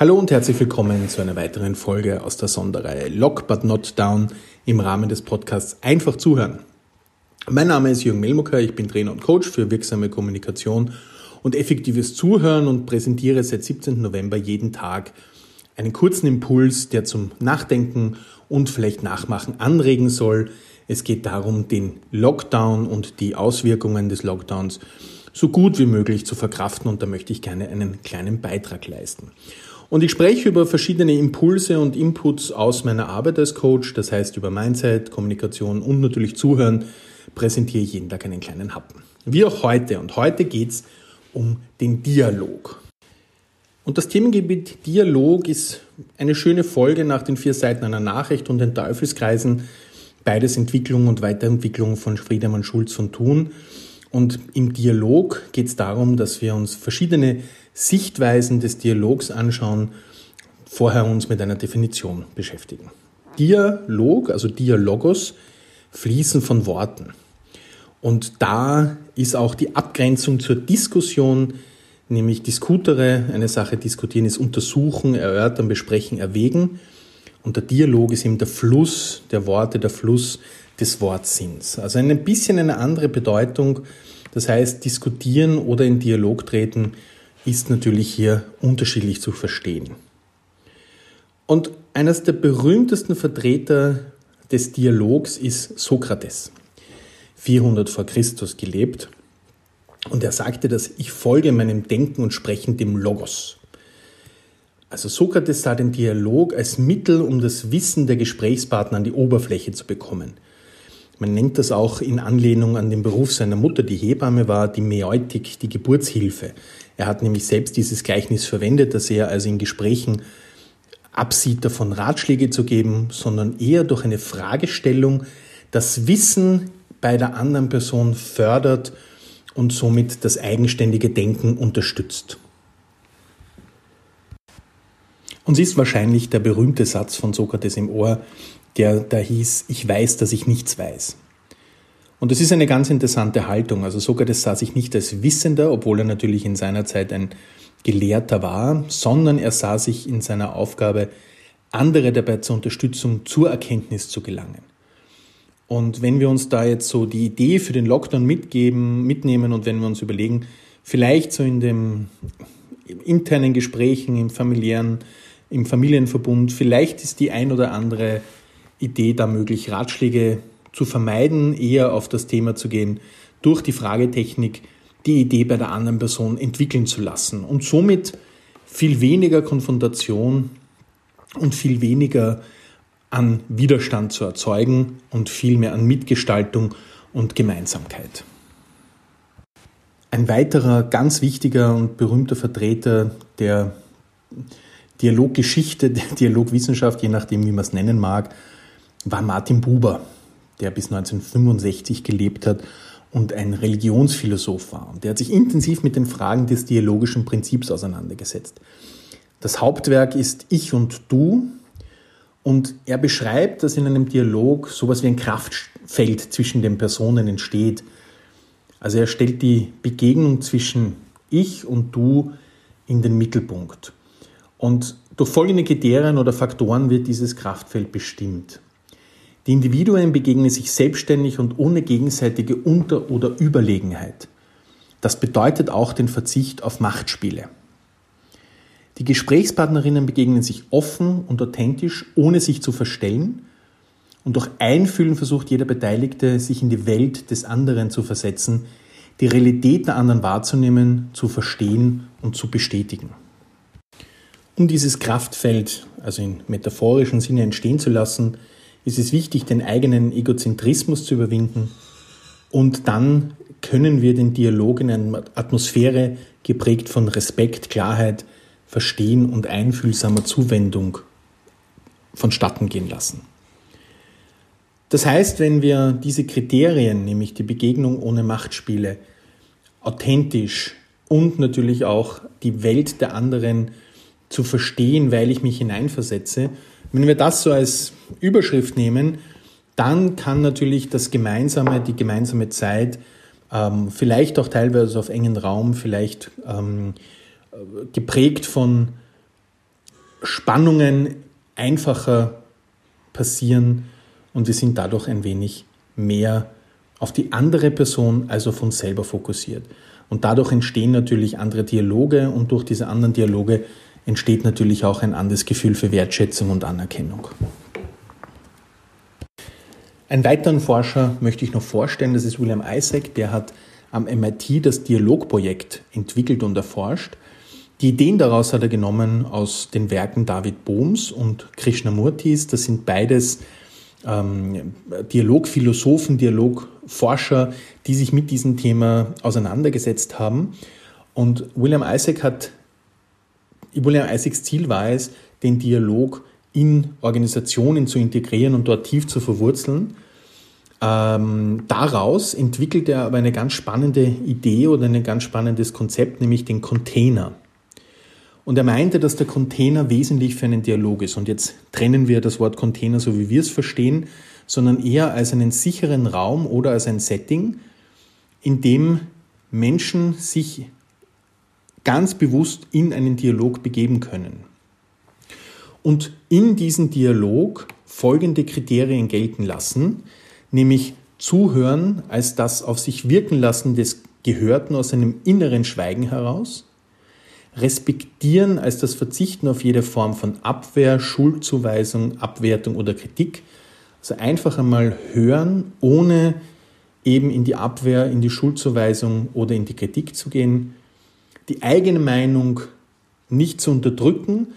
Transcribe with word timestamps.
Hallo 0.00 0.14
und 0.14 0.30
herzlich 0.30 0.60
willkommen 0.60 1.08
zu 1.08 1.20
einer 1.22 1.34
weiteren 1.34 1.74
Folge 1.74 2.22
aus 2.22 2.36
der 2.36 2.46
Sonderreihe 2.46 3.08
Lock 3.08 3.48
but 3.48 3.64
not 3.64 3.94
down 3.98 4.28
im 4.64 4.78
Rahmen 4.78 5.08
des 5.08 5.22
Podcasts 5.22 5.78
Einfach 5.82 6.14
zuhören. 6.14 6.60
Mein 7.50 7.66
Name 7.66 7.90
ist 7.90 8.04
Jürgen 8.04 8.20
Melmucker, 8.20 8.60
ich 8.60 8.76
bin 8.76 8.86
Trainer 8.86 9.10
und 9.10 9.20
Coach 9.20 9.50
für 9.50 9.72
wirksame 9.72 10.08
Kommunikation 10.08 10.92
und 11.42 11.56
effektives 11.56 12.14
Zuhören 12.14 12.68
und 12.68 12.86
präsentiere 12.86 13.42
seit 13.42 13.64
17. 13.64 14.00
November 14.00 14.36
jeden 14.36 14.72
Tag 14.72 15.12
einen 15.74 15.92
kurzen 15.92 16.28
Impuls, 16.28 16.90
der 16.90 17.02
zum 17.02 17.32
Nachdenken 17.40 18.18
und 18.48 18.70
vielleicht 18.70 19.02
Nachmachen 19.02 19.58
anregen 19.58 20.10
soll. 20.10 20.52
Es 20.86 21.02
geht 21.02 21.26
darum, 21.26 21.66
den 21.66 21.94
Lockdown 22.12 22.86
und 22.86 23.18
die 23.18 23.34
Auswirkungen 23.34 24.08
des 24.08 24.22
Lockdowns 24.22 24.78
so 25.32 25.48
gut 25.48 25.80
wie 25.80 25.86
möglich 25.86 26.24
zu 26.24 26.36
verkraften 26.36 26.88
und 26.88 27.02
da 27.02 27.06
möchte 27.06 27.32
ich 27.32 27.42
gerne 27.42 27.68
einen 27.68 28.02
kleinen 28.02 28.40
Beitrag 28.40 28.86
leisten. 28.86 29.32
Und 29.90 30.04
ich 30.04 30.10
spreche 30.10 30.50
über 30.50 30.66
verschiedene 30.66 31.14
Impulse 31.14 31.80
und 31.80 31.96
Inputs 31.96 32.52
aus 32.52 32.84
meiner 32.84 33.08
Arbeit 33.08 33.38
als 33.38 33.54
Coach, 33.54 33.94
das 33.94 34.12
heißt 34.12 34.36
über 34.36 34.50
Mindset, 34.50 35.10
Kommunikation 35.10 35.80
und 35.80 36.00
natürlich 36.00 36.36
Zuhören, 36.36 36.84
präsentiere 37.34 37.84
ich 37.84 37.94
jeden 37.94 38.10
Tag 38.10 38.24
einen 38.26 38.40
kleinen 38.40 38.74
Happen. 38.74 39.02
Wie 39.24 39.44
auch 39.44 39.62
heute. 39.62 39.98
Und 39.98 40.16
heute 40.16 40.44
geht 40.44 40.70
es 40.70 40.84
um 41.32 41.56
den 41.80 42.02
Dialog. 42.02 42.82
Und 43.84 43.96
das 43.96 44.08
Themengebiet 44.08 44.86
Dialog 44.86 45.48
ist 45.48 45.80
eine 46.18 46.34
schöne 46.34 46.64
Folge 46.64 47.06
nach 47.06 47.22
den 47.22 47.38
vier 47.38 47.54
Seiten 47.54 47.84
einer 47.84 48.00
Nachricht 48.00 48.50
und 48.50 48.58
den 48.58 48.74
Teufelskreisen, 48.74 49.62
beides 50.22 50.58
Entwicklung 50.58 51.06
und 51.06 51.22
Weiterentwicklung 51.22 51.96
von 51.96 52.18
Friedemann 52.18 52.62
Schulz 52.62 52.92
von 52.92 53.12
Thun. 53.12 53.52
Und 54.10 54.38
im 54.52 54.74
Dialog 54.74 55.42
geht 55.52 55.68
es 55.68 55.76
darum, 55.76 56.18
dass 56.18 56.42
wir 56.42 56.54
uns 56.54 56.74
verschiedene 56.74 57.42
Sichtweisen 57.78 58.58
des 58.58 58.78
Dialogs 58.78 59.30
anschauen, 59.30 59.90
vorher 60.68 61.06
uns 61.06 61.28
mit 61.28 61.40
einer 61.40 61.54
Definition 61.54 62.24
beschäftigen. 62.34 62.90
Dialog, 63.38 64.30
also 64.30 64.48
Dialogos, 64.48 65.34
Fließen 65.92 66.42
von 66.42 66.66
Worten. 66.66 67.12
Und 68.00 68.42
da 68.42 68.96
ist 69.14 69.36
auch 69.36 69.54
die 69.54 69.76
Abgrenzung 69.76 70.40
zur 70.40 70.56
Diskussion, 70.56 71.54
nämlich 72.08 72.42
diskutere, 72.42 73.26
eine 73.32 73.46
Sache 73.46 73.76
diskutieren 73.76 74.26
ist 74.26 74.38
untersuchen, 74.38 75.14
erörtern, 75.14 75.68
besprechen, 75.68 76.18
erwägen. 76.18 76.80
Und 77.44 77.54
der 77.54 77.62
Dialog 77.62 78.12
ist 78.12 78.24
eben 78.24 78.38
der 78.38 78.48
Fluss 78.48 79.22
der 79.30 79.46
Worte, 79.46 79.78
der 79.78 79.90
Fluss 79.90 80.40
des 80.80 81.00
Wortsinns. 81.00 81.78
Also 81.78 82.00
ein 82.00 82.24
bisschen 82.24 82.58
eine 82.58 82.78
andere 82.78 83.08
Bedeutung. 83.08 83.82
Das 84.34 84.48
heißt, 84.48 84.84
diskutieren 84.84 85.58
oder 85.58 85.84
in 85.84 86.00
Dialog 86.00 86.44
treten 86.44 86.94
ist 87.48 87.70
natürlich 87.70 88.12
hier 88.12 88.44
unterschiedlich 88.60 89.20
zu 89.20 89.32
verstehen. 89.32 89.90
Und 91.46 91.70
eines 91.94 92.22
der 92.22 92.32
berühmtesten 92.32 93.16
Vertreter 93.16 94.00
des 94.50 94.72
Dialogs 94.72 95.36
ist 95.36 95.78
Sokrates. 95.78 96.52
400 97.36 97.88
vor 97.88 98.04
Christus 98.04 98.56
gelebt. 98.56 99.08
Und 100.10 100.22
er 100.24 100.32
sagte, 100.32 100.68
dass 100.68 100.90
ich 100.98 101.10
folge 101.10 101.52
meinem 101.52 101.88
Denken 101.88 102.22
und 102.22 102.32
Sprechen 102.32 102.76
dem 102.76 102.96
Logos. 102.96 103.56
Also 104.90 105.08
Sokrates 105.08 105.62
sah 105.62 105.74
den 105.74 105.92
Dialog 105.92 106.54
als 106.54 106.78
Mittel, 106.78 107.20
um 107.20 107.40
das 107.40 107.70
Wissen 107.70 108.06
der 108.06 108.16
Gesprächspartner 108.16 108.98
an 108.98 109.04
die 109.04 109.12
Oberfläche 109.12 109.72
zu 109.72 109.86
bekommen. 109.86 110.34
Man 111.18 111.34
nennt 111.34 111.58
das 111.58 111.72
auch 111.72 112.00
in 112.00 112.20
Anlehnung 112.20 112.76
an 112.76 112.90
den 112.90 113.02
Beruf 113.02 113.32
seiner 113.32 113.56
Mutter, 113.56 113.82
die 113.82 113.96
Hebamme 113.96 114.46
war, 114.46 114.68
die 114.68 114.80
Mäeutik, 114.80 115.58
die 115.58 115.68
Geburtshilfe. 115.68 116.52
Er 116.96 117.06
hat 117.06 117.22
nämlich 117.22 117.46
selbst 117.46 117.76
dieses 117.76 118.04
Gleichnis 118.04 118.44
verwendet, 118.44 118.94
dass 118.94 119.10
er 119.10 119.28
also 119.28 119.48
in 119.48 119.58
Gesprächen 119.58 120.22
absieht, 121.12 121.64
davon 121.64 121.92
Ratschläge 121.92 122.50
zu 122.50 122.64
geben, 122.64 123.08
sondern 123.10 123.58
eher 123.58 123.82
durch 123.82 124.04
eine 124.04 124.18
Fragestellung 124.18 125.24
das 125.72 126.06
Wissen 126.06 126.70
bei 127.00 127.16
der 127.16 127.36
anderen 127.36 127.68
Person 127.68 128.14
fördert 128.14 128.92
und 129.54 129.72
somit 129.72 130.24
das 130.24 130.38
eigenständige 130.38 131.10
Denken 131.10 131.56
unterstützt. 131.56 132.38
Uns 135.44 135.58
ist 135.58 135.76
wahrscheinlich 135.76 136.28
der 136.28 136.40
berühmte 136.40 136.84
Satz 136.84 137.16
von 137.16 137.32
Sokrates 137.32 137.76
im 137.76 137.88
Ohr, 137.88 138.20
der 138.78 139.00
da 139.00 139.18
hieß, 139.18 139.66
ich 139.68 139.86
weiß, 139.86 140.16
dass 140.16 140.32
ich 140.32 140.46
nichts 140.46 140.78
weiß. 140.78 141.16
Und 142.20 142.32
das 142.32 142.40
ist 142.40 142.52
eine 142.52 142.66
ganz 142.66 142.90
interessante 142.90 143.46
Haltung. 143.46 143.84
Also 143.84 143.98
Sokrates 143.98 144.42
sah 144.42 144.56
sich 144.56 144.74
nicht 144.74 144.94
als 144.94 145.22
Wissender, 145.22 145.70
obwohl 145.70 146.00
er 146.00 146.04
natürlich 146.04 146.44
in 146.44 146.56
seiner 146.56 146.84
Zeit 146.84 147.12
ein 147.12 147.30
Gelehrter 147.84 148.42
war, 148.42 148.84
sondern 148.88 149.38
er 149.38 149.52
sah 149.52 149.78
sich 149.78 150.08
in 150.08 150.20
seiner 150.20 150.56
Aufgabe, 150.56 151.10
andere 151.70 152.12
dabei 152.12 152.38
zur 152.38 152.56
Unterstützung 152.56 153.24
zur 153.24 153.50
Erkenntnis 153.50 154.08
zu 154.08 154.20
gelangen. 154.20 154.62
Und 155.68 156.00
wenn 156.00 156.18
wir 156.18 156.30
uns 156.30 156.48
da 156.48 156.64
jetzt 156.64 156.88
so 156.88 157.04
die 157.04 157.26
Idee 157.26 157.58
für 157.58 157.74
den 157.74 157.86
Lockdown 157.86 158.24
mitgeben, 158.24 159.02
mitnehmen 159.02 159.52
und 159.52 159.66
wenn 159.66 159.78
wir 159.80 159.86
uns 159.86 160.00
überlegen, 160.00 160.46
vielleicht 160.82 161.32
so 161.32 161.42
in 161.42 161.60
dem 161.60 162.08
internen 163.04 163.52
Gesprächen, 163.52 164.16
im 164.16 164.30
familiären, 164.30 165.00
im 165.50 165.66
Familienverbund, 165.66 166.52
vielleicht 166.52 167.04
ist 167.04 167.20
die 167.20 167.30
ein 167.30 167.52
oder 167.52 167.72
andere 167.72 168.22
Idee 168.78 169.14
da 169.14 169.26
möglich, 169.26 169.70
Ratschläge 169.70 170.38
zu 170.72 170.84
vermeiden, 170.84 171.54
eher 171.54 171.92
auf 171.92 172.08
das 172.08 172.26
Thema 172.26 172.54
zu 172.54 172.68
gehen, 172.68 173.00
durch 173.42 173.62
die 173.62 173.72
Fragetechnik 173.72 174.62
die 175.06 175.20
Idee 175.20 175.44
bei 175.44 175.56
der 175.56 175.70
anderen 175.70 175.98
Person 175.98 176.38
entwickeln 176.38 176.86
zu 176.86 177.00
lassen 177.00 177.44
und 177.44 177.64
somit 177.64 178.18
viel 178.66 179.00
weniger 179.00 179.42
Konfrontation 179.42 180.50
und 181.38 181.54
viel 181.54 181.80
weniger 181.80 182.42
an 183.10 183.40
Widerstand 183.48 184.12
zu 184.12 184.24
erzeugen 184.24 184.98
und 185.10 185.30
viel 185.30 185.56
mehr 185.56 185.72
an 185.72 185.84
Mitgestaltung 185.84 186.74
und 187.12 187.34
Gemeinsamkeit. 187.34 188.24
Ein 190.10 190.28
weiterer 190.28 190.82
ganz 190.82 191.22
wichtiger 191.22 191.74
und 191.74 191.96
berühmter 191.96 192.36
Vertreter 192.36 193.12
der 193.38 193.72
Dialoggeschichte, 195.00 195.90
der 195.90 196.04
Dialogwissenschaft, 196.18 197.02
je 197.02 197.08
nachdem, 197.08 197.46
wie 197.46 197.52
man 197.52 197.62
es 197.62 197.72
nennen 197.72 197.98
mag, 197.98 198.34
war 199.04 199.22
Martin 199.22 199.60
Buber, 199.60 200.00
der 200.60 200.70
bis 200.70 200.86
1965 200.86 202.04
gelebt 202.04 202.46
hat 202.46 202.62
und 203.12 203.32
ein 203.32 203.54
Religionsphilosoph 203.54 204.72
war. 204.72 204.94
Der 205.02 205.10
hat 205.10 205.18
sich 205.18 205.32
intensiv 205.32 205.82
mit 205.82 205.96
den 205.96 206.06
Fragen 206.06 206.46
des 206.46 206.64
dialogischen 206.64 207.24
Prinzips 207.24 207.70
auseinandergesetzt. 207.70 208.60
Das 209.40 209.60
Hauptwerk 209.60 210.14
ist 210.14 210.46
Ich 210.48 210.72
und 210.74 211.00
Du 211.08 211.46
und 212.42 212.74
er 212.86 212.98
beschreibt, 212.98 213.62
dass 213.62 213.76
in 213.76 213.86
einem 213.86 214.08
Dialog 214.08 214.68
sowas 214.68 215.02
wie 215.02 215.08
ein 215.08 215.16
Kraftfeld 215.16 216.20
zwischen 216.20 216.62
den 216.62 216.78
Personen 216.78 217.28
entsteht. 217.28 217.84
Also 218.80 218.98
er 218.98 219.06
stellt 219.06 219.42
die 219.42 219.72
Begegnung 219.82 220.40
zwischen 220.40 220.96
Ich 221.30 221.66
und 221.66 221.94
Du 221.94 222.32
in 222.86 223.02
den 223.02 223.16
Mittelpunkt. 223.16 223.92
Und 224.56 224.96
durch 225.16 225.30
folgende 225.30 225.64
Kriterien 225.64 226.18
oder 226.18 226.32
Faktoren 226.32 226.90
wird 226.90 227.06
dieses 227.06 227.36
Kraftfeld 227.36 227.92
bestimmt. 227.92 228.60
Die 229.48 229.54
Individuen 229.54 230.12
begegnen 230.12 230.50
sich 230.50 230.70
selbstständig 230.72 231.38
und 231.38 231.58
ohne 231.58 231.80
gegenseitige 231.80 232.54
Unter- 232.54 233.10
oder 233.10 233.40
Überlegenheit. 233.40 234.28
Das 235.00 235.18
bedeutet 235.18 235.70
auch 235.70 235.94
den 235.94 236.06
Verzicht 236.06 236.62
auf 236.62 236.80
Machtspiele. 236.80 237.48
Die 238.98 239.04
Gesprächspartnerinnen 239.04 240.04
begegnen 240.04 240.42
sich 240.42 240.64
offen 240.68 241.24
und 241.26 241.40
authentisch, 241.40 242.04
ohne 242.14 242.40
sich 242.40 242.60
zu 242.60 242.72
verstellen. 242.72 243.46
Und 244.22 244.36
durch 244.36 244.50
Einfühlen 244.58 245.16
versucht 245.16 245.48
jeder 245.48 245.64
Beteiligte, 245.64 246.38
sich 246.40 246.60
in 246.60 246.68
die 246.68 246.84
Welt 246.84 247.30
des 247.30 247.46
anderen 247.46 247.88
zu 247.88 248.02
versetzen, 248.02 248.66
die 249.22 249.28
Realität 249.28 249.86
der 249.86 249.96
anderen 249.96 250.22
wahrzunehmen, 250.22 251.08
zu 251.14 251.26
verstehen 251.26 252.08
und 252.20 252.36
zu 252.36 252.50
bestätigen. 252.50 253.14
Um 254.56 254.68
dieses 254.68 254.98
Kraftfeld, 254.98 255.86
also 256.02 256.20
in 256.20 256.42
metaphorischen 256.48 257.22
Sinne 257.22 257.44
entstehen 257.44 257.78
zu 257.78 257.88
lassen, 257.88 258.36
ist 258.88 258.98
es 258.98 259.12
wichtig, 259.12 259.44
den 259.44 259.62
eigenen 259.62 260.12
Egozentrismus 260.12 261.04
zu 261.04 261.14
überwinden 261.14 261.70
und 262.50 262.88
dann 262.88 263.34
können 263.60 264.00
wir 264.00 264.14
den 264.14 264.32
Dialog 264.32 264.80
in 264.80 264.90
einer 264.90 265.24
Atmosphäre 265.34 266.16
geprägt 266.42 266.88
von 266.88 267.08
Respekt, 267.08 267.68
Klarheit, 267.68 268.24
Verstehen 268.66 269.30
und 269.30 269.46
einfühlsamer 269.46 270.24
Zuwendung 270.24 270.98
vonstatten 272.14 272.68
gehen 272.68 272.88
lassen. 272.88 273.20
Das 274.88 275.04
heißt, 275.04 275.38
wenn 275.38 275.60
wir 275.60 275.92
diese 275.92 276.24
Kriterien, 276.24 277.04
nämlich 277.04 277.34
die 277.34 277.42
Begegnung 277.42 278.02
ohne 278.02 278.22
Machtspiele, 278.22 278.96
authentisch 279.82 280.74
und 281.08 281.38
natürlich 281.38 281.84
auch 281.84 282.20
die 282.42 282.62
Welt 282.62 283.02
der 283.02 283.14
anderen 283.14 283.72
zu 284.30 284.44
verstehen, 284.44 285.12
weil 285.12 285.30
ich 285.30 285.42
mich 285.42 285.58
hineinversetze, 285.58 286.50
wenn 286.92 287.06
wir 287.06 287.16
das 287.16 287.42
so 287.42 287.52
als 287.52 287.92
Überschrift 288.20 288.76
nehmen, 288.76 289.18
dann 289.76 290.16
kann 290.16 290.42
natürlich 290.42 290.88
das 290.88 291.10
gemeinsame, 291.10 291.80
die 291.80 291.94
gemeinsame 291.94 292.48
Zeit, 292.48 292.98
ähm, 293.52 293.90
vielleicht 293.90 294.38
auch 294.38 294.48
teilweise 294.48 294.98
auf 294.98 295.08
engen 295.08 295.36
Raum, 295.36 295.74
vielleicht 295.74 296.30
ähm, 296.46 296.94
geprägt 297.92 298.46
von 298.46 298.88
Spannungen 300.22 301.16
einfacher 301.54 302.42
passieren 303.12 303.84
und 304.34 304.46
wir 304.46 304.54
sind 304.54 304.78
dadurch 304.78 305.08
ein 305.08 305.24
wenig 305.24 305.64
mehr 305.96 306.50
auf 306.98 307.12
die 307.12 307.32
andere 307.32 307.70
Person 307.70 308.24
als 308.28 308.46
auf 308.46 308.62
uns 308.62 308.78
selber 308.78 309.04
fokussiert. 309.04 309.64
Und 310.08 310.24
dadurch 310.24 310.52
entstehen 310.52 310.90
natürlich 310.90 311.38
andere 311.38 311.64
Dialoge 311.64 312.30
und 312.30 312.50
durch 312.50 312.64
diese 312.64 312.86
anderen 312.86 313.12
Dialoge 313.12 313.64
entsteht 314.08 314.42
natürlich 314.42 314.86
auch 314.86 315.02
ein 315.02 315.12
anderes 315.12 315.44
Gefühl 315.44 315.74
für 315.74 315.92
Wertschätzung 315.92 316.50
und 316.50 316.64
Anerkennung. 316.64 317.28
Einen 320.08 320.24
weiteren 320.24 320.60
Forscher 320.60 321.18
möchte 321.20 321.44
ich 321.44 321.52
noch 321.52 321.60
vorstellen, 321.60 322.14
das 322.14 322.24
ist 322.24 322.40
William 322.40 322.64
Isaac, 322.66 323.14
der 323.14 323.32
hat 323.32 323.52
am 323.90 324.04
MIT 324.04 324.64
das 324.64 324.82
Dialogprojekt 324.82 325.82
entwickelt 325.92 326.42
und 326.42 326.56
erforscht. 326.56 327.18
Die 327.82 327.90
Ideen 327.90 328.16
daraus 328.16 328.54
hat 328.54 328.62
er 328.62 328.68
genommen 328.68 329.26
aus 329.26 329.68
den 329.70 329.90
Werken 329.90 330.24
David 330.24 330.64
Bohms 330.64 331.12
und 331.12 331.52
Krishnamurtis. 331.56 332.46
Das 332.46 332.64
sind 332.64 332.86
beides 332.86 333.40
ähm, 334.06 334.72
Dialogphilosophen, 335.12 336.16
Dialogforscher, 336.16 337.52
die 337.86 337.94
sich 337.94 338.14
mit 338.14 338.30
diesem 338.30 338.56
Thema 338.56 339.08
auseinandergesetzt 339.22 340.18
haben. 340.18 340.54
Und 341.12 341.44
William 341.54 341.84
Isaac 341.86 342.22
hat, 342.22 342.52
William 343.74 344.08
Isaacs 344.08 344.42
Ziel 344.42 344.68
war 344.68 344.90
es, 344.90 345.10
den 345.42 345.58
Dialog 345.58 346.24
in 346.52 346.90
Organisationen 347.00 347.86
zu 347.86 347.98
integrieren 347.98 348.54
und 348.54 348.66
dort 348.66 348.86
tief 348.86 349.06
zu 349.06 349.20
verwurzeln. 349.20 349.94
Ähm, 350.80 351.64
daraus 351.68 352.34
entwickelt 352.34 352.88
er 352.88 353.02
aber 353.02 353.18
eine 353.18 353.32
ganz 353.32 353.52
spannende 353.52 354.04
Idee 354.04 354.68
oder 354.68 354.86
ein 354.86 355.02
ganz 355.02 355.24
spannendes 355.24 355.72
Konzept, 355.72 356.20
nämlich 356.20 356.44
den 356.44 356.60
Container. 356.60 357.32
Und 358.44 358.56
er 358.56 358.64
meinte, 358.64 358.98
dass 358.98 359.16
der 359.16 359.26
Container 359.26 359.90
wesentlich 359.90 360.36
für 360.36 360.46
einen 360.46 360.62
Dialog 360.62 361.02
ist. 361.02 361.16
Und 361.16 361.28
jetzt 361.28 361.54
trennen 361.70 362.08
wir 362.08 362.20
das 362.20 362.40
Wort 362.40 362.56
Container 362.56 362.98
so, 362.98 363.18
wie 363.18 363.28
wir 363.28 363.40
es 363.40 363.50
verstehen, 363.50 364.06
sondern 364.46 364.82
eher 364.82 365.12
als 365.12 365.32
einen 365.32 365.50
sicheren 365.50 366.06
Raum 366.06 366.46
oder 366.46 366.70
als 366.70 366.86
ein 366.86 366.98
Setting, 366.98 367.58
in 368.40 368.62
dem 368.62 369.00
Menschen 369.50 370.14
sich 370.14 370.66
ganz 371.88 372.12
bewusst 372.12 372.66
in 372.70 372.92
einen 372.92 373.16
Dialog 373.16 373.62
begeben 373.62 374.00
können. 374.00 374.40
Und 375.82 376.12
in 376.28 376.54
diesen 376.54 376.90
Dialog 376.90 377.66
folgende 377.86 378.44
Kriterien 378.44 379.08
gelten 379.08 379.42
lassen, 379.42 380.02
nämlich 380.50 380.92
Zuhören 381.16 382.02
als 382.08 382.34
das 382.34 382.62
auf 382.62 382.78
sich 382.78 383.08
wirken 383.08 383.40
lassen 383.40 383.74
des 383.74 384.02
Gehörten 384.22 384.76
aus 384.76 384.92
einem 384.92 385.14
inneren 385.24 385.64
Schweigen 385.64 386.10
heraus, 386.10 386.66
Respektieren 387.56 388.58
als 388.58 388.76
das 388.76 388.94
Verzichten 388.94 389.48
auf 389.48 389.64
jede 389.64 389.82
Form 389.82 390.12
von 390.12 390.34
Abwehr, 390.42 391.00
Schuldzuweisung, 391.00 392.20
Abwertung 392.20 392.76
oder 392.76 392.92
Kritik. 392.92 393.42
Also 394.02 394.14
einfach 394.16 394.58
einmal 394.58 394.94
hören, 395.14 395.72
ohne 395.80 396.34
eben 397.06 397.30
in 397.30 397.44
die 397.44 397.54
Abwehr, 397.54 398.10
in 398.10 398.20
die 398.20 398.28
Schuldzuweisung 398.28 399.30
oder 399.32 399.54
in 399.54 399.64
die 399.64 399.74
Kritik 399.74 400.14
zu 400.14 400.28
gehen. 400.28 400.74
Die 401.48 401.62
eigene 401.62 401.98
Meinung 401.98 402.60
nicht 403.30 403.60
zu 403.60 403.70
unterdrücken, 403.70 404.48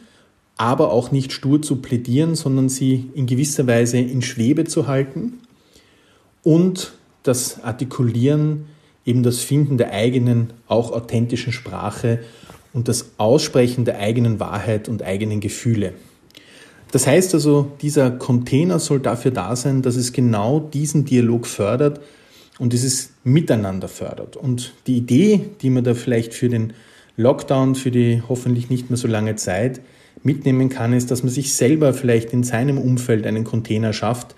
aber 0.58 0.92
auch 0.92 1.12
nicht 1.12 1.32
stur 1.32 1.62
zu 1.62 1.78
plädieren, 1.78 2.36
sondern 2.36 2.70
sie 2.70 3.10
in 3.16 3.26
gewisser 3.26 3.66
Weise 3.68 3.98
in 3.98 4.22
Schwebe 4.22 4.66
zu 4.66 4.88
halten. 4.88 5.40
Und 6.44 6.94
das 7.24 7.64
Artikulieren, 7.64 8.66
eben 9.06 9.24
das 9.24 9.40
Finden 9.40 9.78
der 9.78 9.92
eigenen, 9.92 10.54
auch 10.68 10.92
authentischen 10.92 11.54
Sprache 11.54 12.20
und 12.74 12.88
das 12.88 13.12
Aussprechen 13.18 13.86
der 13.86 14.00
eigenen 14.00 14.40
Wahrheit 14.40 14.88
und 14.88 15.04
eigenen 15.04 15.40
Gefühle. 15.40 15.94
Das 16.92 17.08
heißt 17.08 17.34
also, 17.34 17.72
dieser 17.82 18.12
Container 18.12 18.80
soll 18.80 19.00
dafür 19.00 19.32
da 19.32 19.56
sein, 19.56 19.82
dass 19.82 19.96
es 19.96 20.14
genau 20.14 20.60
diesen 20.60 21.06
Dialog 21.06 21.48
fördert 21.48 22.02
und 22.60 22.74
dieses 22.74 23.12
Miteinander 23.24 23.88
fördert. 23.88 24.36
Und 24.36 24.74
die 24.88 24.98
Idee, 24.98 25.42
die 25.62 25.70
man 25.70 25.84
da 25.84 25.94
vielleicht 25.94 26.34
für 26.34 26.50
den 26.50 26.74
Lockdown, 27.18 27.76
für 27.76 27.92
die 27.92 28.22
hoffentlich 28.28 28.70
nicht 28.70 28.90
mehr 28.90 28.98
so 28.98 29.08
lange 29.08 29.36
Zeit 29.36 29.82
mitnehmen 30.24 30.70
kann, 30.70 30.94
ist, 30.94 31.12
dass 31.12 31.24
man 31.24 31.32
sich 31.32 31.54
selber 31.54 31.94
vielleicht 31.94 32.34
in 32.34 32.44
seinem 32.44 32.78
Umfeld 32.78 33.26
einen 33.26 33.44
Container 33.44 33.94
schafft, 33.94 34.36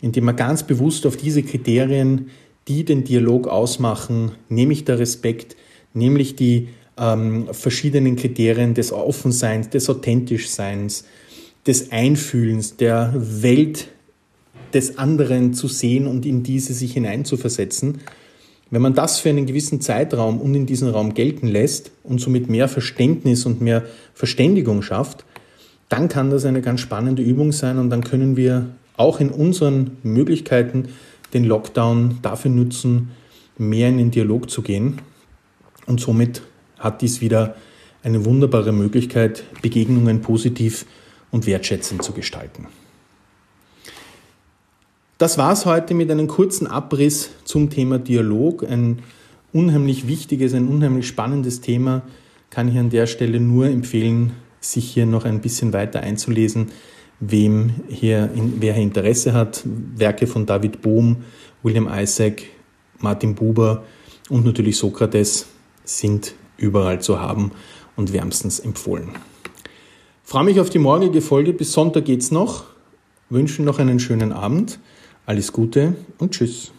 indem 0.00 0.24
man 0.24 0.36
ganz 0.36 0.62
bewusst 0.62 1.06
auf 1.06 1.16
diese 1.16 1.42
Kriterien, 1.42 2.30
die 2.68 2.84
den 2.84 3.04
Dialog 3.04 3.48
ausmachen, 3.48 4.32
nämlich 4.48 4.84
der 4.84 4.98
Respekt, 4.98 5.56
nämlich 5.92 6.36
die 6.36 6.68
ähm, 6.98 7.48
verschiedenen 7.52 8.16
Kriterien 8.16 8.74
des 8.74 8.92
Offenseins, 8.92 9.70
des 9.70 9.88
Authentischseins, 9.88 11.04
des 11.66 11.92
Einfühlens, 11.92 12.76
der 12.76 13.14
Welt 13.16 13.88
des 14.74 14.98
anderen 14.98 15.54
zu 15.54 15.68
sehen 15.68 16.06
und 16.06 16.26
in 16.26 16.42
diese 16.42 16.74
sich 16.74 16.92
hineinzuversetzen. 16.92 18.00
Wenn 18.70 18.82
man 18.82 18.94
das 18.94 19.20
für 19.20 19.28
einen 19.28 19.46
gewissen 19.46 19.80
Zeitraum 19.80 20.40
und 20.40 20.54
in 20.54 20.66
diesem 20.66 20.88
Raum 20.88 21.14
gelten 21.14 21.46
lässt 21.46 21.92
und 22.02 22.20
somit 22.20 22.50
mehr 22.50 22.68
Verständnis 22.68 23.46
und 23.46 23.60
mehr 23.60 23.84
Verständigung 24.14 24.82
schafft, 24.82 25.24
dann 25.88 26.08
kann 26.08 26.30
das 26.30 26.44
eine 26.44 26.60
ganz 26.60 26.80
spannende 26.80 27.22
Übung 27.22 27.52
sein 27.52 27.78
und 27.78 27.90
dann 27.90 28.02
können 28.02 28.36
wir 28.36 28.70
auch 28.96 29.20
in 29.20 29.30
unseren 29.30 29.98
Möglichkeiten 30.02 30.88
den 31.32 31.44
Lockdown 31.44 32.18
dafür 32.22 32.50
nutzen, 32.50 33.10
mehr 33.58 33.88
in 33.88 33.98
den 33.98 34.10
Dialog 34.10 34.50
zu 34.50 34.62
gehen 34.62 35.00
und 35.86 36.00
somit 36.00 36.42
hat 36.78 37.02
dies 37.02 37.20
wieder 37.20 37.54
eine 38.02 38.24
wunderbare 38.24 38.72
Möglichkeit, 38.72 39.44
Begegnungen 39.62 40.20
positiv 40.20 40.86
und 41.30 41.46
wertschätzend 41.46 42.02
zu 42.02 42.12
gestalten. 42.12 42.66
Das 45.16 45.38
war 45.38 45.52
es 45.52 45.64
heute 45.64 45.94
mit 45.94 46.10
einem 46.10 46.26
kurzen 46.26 46.66
Abriss 46.66 47.30
zum 47.44 47.70
Thema 47.70 48.00
Dialog. 48.00 48.64
Ein 48.64 48.98
unheimlich 49.52 50.08
wichtiges, 50.08 50.54
ein 50.54 50.66
unheimlich 50.66 51.06
spannendes 51.06 51.60
Thema. 51.60 52.02
Kann 52.50 52.66
ich 52.66 52.76
an 52.76 52.90
der 52.90 53.06
Stelle 53.06 53.38
nur 53.38 53.66
empfehlen, 53.66 54.32
sich 54.60 54.90
hier 54.90 55.06
noch 55.06 55.24
ein 55.24 55.40
bisschen 55.40 55.72
weiter 55.72 56.00
einzulesen, 56.00 56.72
wem 57.20 57.74
hier, 57.88 58.28
wer 58.34 58.74
hier 58.74 58.82
Interesse 58.82 59.34
hat. 59.34 59.62
Werke 59.64 60.26
von 60.26 60.46
David 60.46 60.82
Bohm, 60.82 61.18
William 61.62 61.88
Isaac, 61.88 62.42
Martin 62.98 63.36
Buber 63.36 63.84
und 64.30 64.44
natürlich 64.44 64.78
Sokrates 64.78 65.46
sind 65.84 66.34
überall 66.56 67.00
zu 67.00 67.20
haben 67.20 67.52
und 67.94 68.12
wärmstens 68.12 68.58
empfohlen. 68.58 69.10
Freue 70.24 70.44
mich 70.44 70.58
auf 70.58 70.70
die 70.70 70.80
morgige 70.80 71.20
Folge. 71.20 71.52
Bis 71.52 71.72
Sonntag 71.72 72.06
geht's 72.06 72.32
noch. 72.32 72.64
Wünschen 73.30 73.64
noch 73.64 73.78
einen 73.78 74.00
schönen 74.00 74.32
Abend. 74.32 74.80
Alles 75.26 75.50
Gute 75.52 75.96
und 76.18 76.32
Tschüss. 76.32 76.74